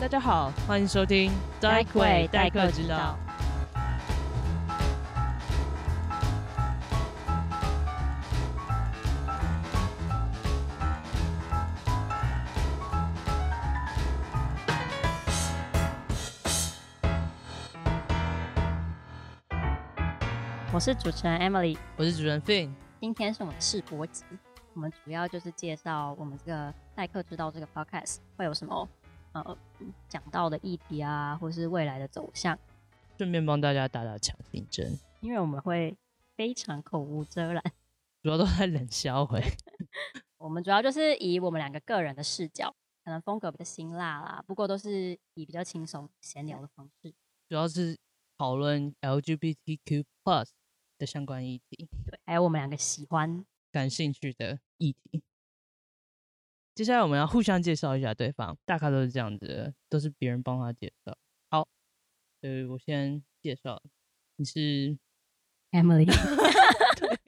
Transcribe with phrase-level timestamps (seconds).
[0.00, 1.98] 大家好，欢迎收听代课
[2.30, 3.18] 代课之道。
[20.72, 22.70] 我是主持人 Emily，我是主持人 Fin。
[23.00, 24.24] 今天是我们的试播集，
[24.74, 28.88] 我们主要就是介绍我们这个代课之道这个 podcast 会有什么
[29.42, 29.56] 呃
[30.08, 32.58] 讲到的议题啊，或是未来的走向，
[33.16, 35.96] 顺便帮大家打打强心针，因为我们会
[36.36, 37.62] 非常口无遮拦。
[38.22, 39.40] 主要都在冷笑回。
[40.38, 47.14] 我们主要就是以我们两个个人的视角，可能风格比较辛辣啦，不过都是以比较轻松闲聊的方式。
[47.48, 47.96] 主要是
[48.36, 50.50] 讨论 LGBTQ plus
[50.98, 55.22] 的相关议题，对，还有我们两个喜欢感兴趣的议题。
[56.78, 61.18] 接下来我们要互相介绍一下对方， 大概都是这样子的，都是别人帮他介绍。
[61.50, 61.66] 好，
[62.40, 63.82] 呃，我先介绍，
[64.36, 64.96] 你是
[65.72, 66.06] Emily，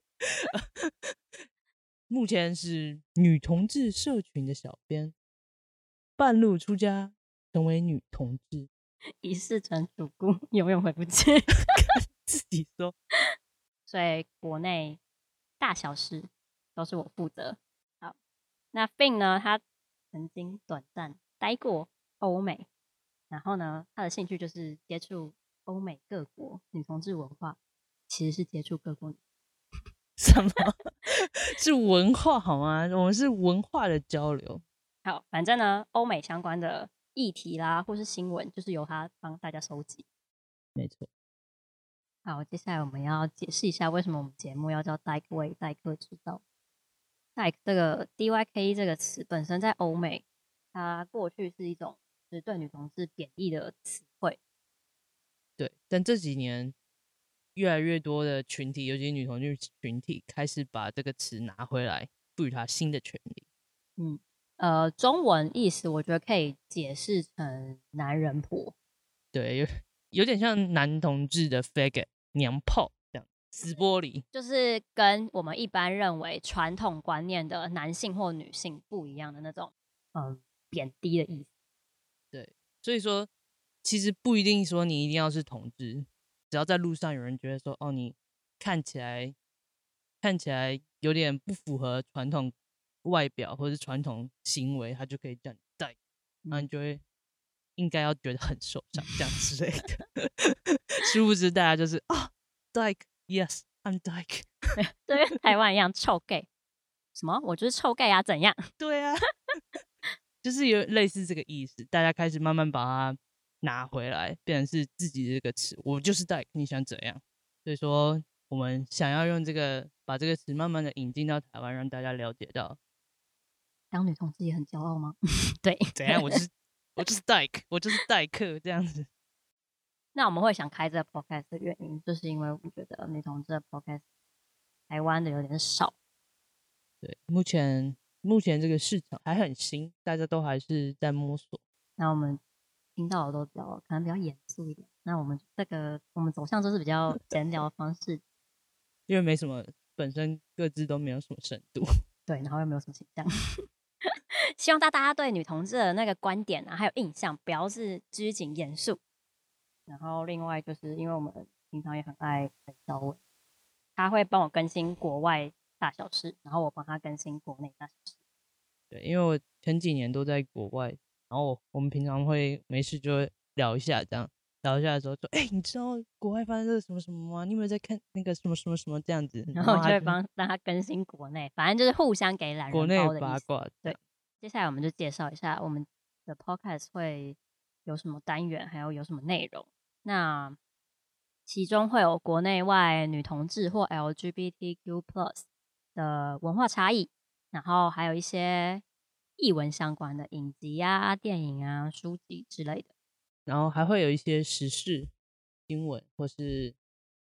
[2.07, 5.13] 目前是女同志社群的小编，
[6.15, 7.13] 半路出家
[7.53, 8.69] 成为女同志，
[9.21, 11.41] 一世成主顾，永远回不去。
[12.25, 12.95] 自己说。
[13.85, 15.01] 所以国内
[15.59, 16.23] 大小事
[16.73, 17.59] 都是我负责。
[18.73, 19.41] 好，那 Fin 呢？
[19.41, 19.61] 他
[20.13, 22.67] 曾经短暂待过欧美，
[23.29, 27.57] 然后呢，他的兴趣就是接触欧美各国女同志文化，
[28.09, 29.19] 其实是接触各国女。
[30.17, 30.51] 什么？
[31.59, 32.85] 是文化好吗？
[32.93, 34.63] 我们是文化的交流。
[35.03, 40.07] 好，反正呢，欧美相关的议题啦，或是新闻，就是由他帮大家收集。
[40.73, 41.09] 没错，
[42.23, 46.43] 好，接下来我们要解释一下为什么我们节目要叫 Dyke Way 代课之道。
[47.35, 50.25] Dyke 这个 D Y K 这个词本身在欧美，
[50.73, 51.97] 它过去是一种
[52.31, 54.39] 就是对女同志贬义的词汇。
[55.57, 55.73] 对。
[55.89, 56.73] 但这几年，
[57.55, 63.45] 越来越多的群体，尤其是女同志群体，开始把这个词拿回来，赋予它新的权利。
[63.97, 64.19] 嗯，
[64.57, 68.75] 呃，中文意思我觉得可以解释成男人婆。
[69.33, 69.67] 对，有
[70.11, 72.93] 有点像男同志的 faggot 娘炮
[73.51, 74.23] 死玻璃。
[74.31, 79.73] 就是跟我们一般认为传统观念的男性或女性不一样的那种，
[80.13, 81.49] 嗯，贬低的意思。
[82.31, 83.29] 对所以说，
[83.83, 86.05] 其实不一定说你一定要是同志，
[86.49, 88.15] 只要在路上有人觉得说，哦，你
[88.59, 89.35] 看起来
[90.21, 92.53] 看起来有点不符合传统
[93.03, 95.97] 外表或者是传统行为，他就可以叫你带，
[96.43, 97.01] 然后你就会
[97.75, 100.09] 应该要觉得很受伤这样之类的。
[101.13, 102.31] 殊不知大家就是啊
[103.31, 104.43] ，dyke，yes，I'm dyke，
[105.07, 106.47] 对，跟台湾一样臭 gay。
[107.15, 107.39] 什么？
[107.43, 108.23] 我就是臭 gay 啊？
[108.23, 108.55] 怎样？
[108.79, 109.15] 对啊，
[110.43, 113.19] 就是有类似这个意思，大家开始慢慢把它
[113.61, 115.79] 拿回来，变成是自己的这个词。
[115.85, 117.21] 我就是 dyke，，你想怎样？
[117.63, 122.79] 所以说，我们想要用这个把这个词慢慢的引进到台湾，让大家了解到
[123.91, 125.15] 当女同志也很骄傲吗？
[125.61, 126.49] 对，怎样，我就是
[126.95, 129.07] 我就是 dyke，，我就是代课这样子。
[130.13, 134.03] 那我们会想开这个 podcast 的原因，就是因为我们觉得女同志的 podcast
[134.89, 135.95] 台湾的有点少。
[137.01, 141.61] 对，目前目前这个市场还很新，大家都还是在摸索。
[141.95, 142.39] 那我们
[142.95, 144.87] 听到的都比较可能比较严肃一点。
[145.05, 148.21] 那我们这个我们走向就是比较 闲聊的方式，
[149.07, 151.83] 因为没什么，本身各自都没有什么深度。
[152.27, 153.25] 对，然后又没有什么形象。
[154.59, 158.99] 希望大大家对女同志的那个观点啊，还有印象，不要是拘谨严肃。
[159.91, 161.35] 然后另外就是因为我们
[161.69, 163.17] 平常也很爱冷小伟，
[163.97, 168.15] 他会帮我更新国外大小事，然后我帮他更新国内大小事。
[168.89, 170.89] 对，因为我前几年都在国外，
[171.29, 174.31] 然后我我们平常会没事就会聊一下，这样
[174.63, 177.45] 聊一下的时候说，哎、你知道国外发生了什么什么吗？
[177.45, 179.45] 你有没有在看那个什么什么什么这样子？
[179.55, 183.27] 然后我就会帮让他更新国内，反正就是互相给懒国内人包的意思。
[183.27, 183.97] 八卦，对
[184.41, 185.87] 接下来我们就介绍一下我们
[186.25, 187.37] 的 podcast 会
[187.85, 189.67] 有什么单元，还有有什么内容。
[190.03, 190.57] 那
[191.45, 195.43] 其中会有国内外女同志或 LGBTQ+ plus
[195.95, 197.11] 的文化差异，
[197.51, 198.83] 然后还有一些
[199.37, 202.95] 译文相关的影集啊、电影啊、书籍之类的。
[203.45, 205.09] 然后还会有一些时事
[205.67, 206.75] 新闻或是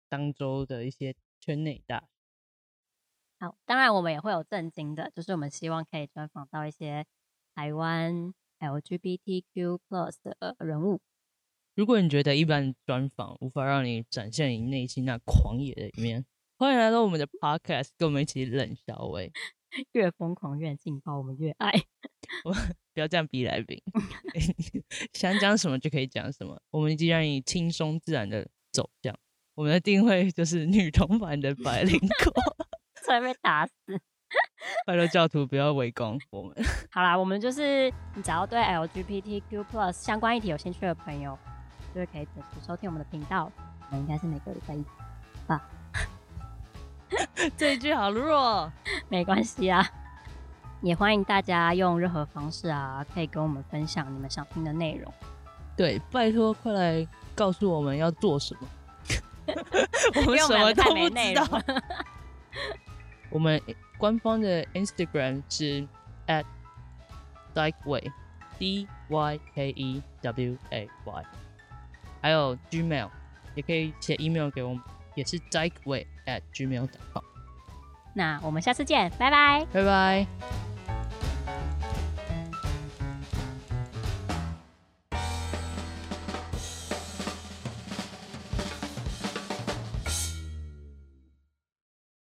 [0.09, 2.07] 当周的一些圈内大事。
[3.39, 7.07] 好，当然我们也会有震惊的，就是我们希望可以专访到一些
[7.55, 11.01] 台湾 LGBTQ+ plus 的人物。
[11.81, 16.27] 如果你觉得一般专访无法让你展现你内心那狂野的一面，
[16.59, 19.33] 欢迎来到我们的 podcast，跟我们一起冷笑味。
[19.93, 21.73] 越疯狂越劲爆，我们越爱。
[22.45, 22.53] 我
[22.93, 23.83] 不要这样逼来宾，
[25.15, 29.19] 想讲什么就可以讲什么，我们既然以轻松自然的走向，
[29.55, 32.43] 我们的定位就是女同版的百灵果，
[33.09, 33.73] 会被打死。
[34.87, 36.55] 拜托教徒不要围攻我们。
[36.91, 41.39] 好啦，我们就是你只要对 LGBTQ plus 相关议题有兴趣的朋友，
[41.95, 43.51] 就是可以准时收听我们的频道。
[43.91, 44.85] 我们应该是每个礼拜一
[45.47, 45.61] 吧。
[47.57, 48.71] 这一句好弱，
[49.09, 49.87] 没关系啊。
[50.81, 55.13] 也欢迎大家用任何方式啊，可以跟我们分享你们想听的内容。
[55.77, 58.69] 对，拜托快来告诉我们要做什么。
[60.17, 61.47] 我们什么都不知道内容。
[63.31, 63.61] 我们
[63.99, 65.87] 官方的 Instagram 是
[66.27, 66.45] at
[67.55, 71.25] dykeway，d y k e w a y，
[72.21, 73.09] 还有 Gmail
[73.55, 74.83] 也可以写 email 给我们，
[75.15, 77.25] 也是 d i k e w a y at gmail.com。
[78.15, 79.65] 那我们下次见，拜拜。
[79.73, 80.70] 拜拜。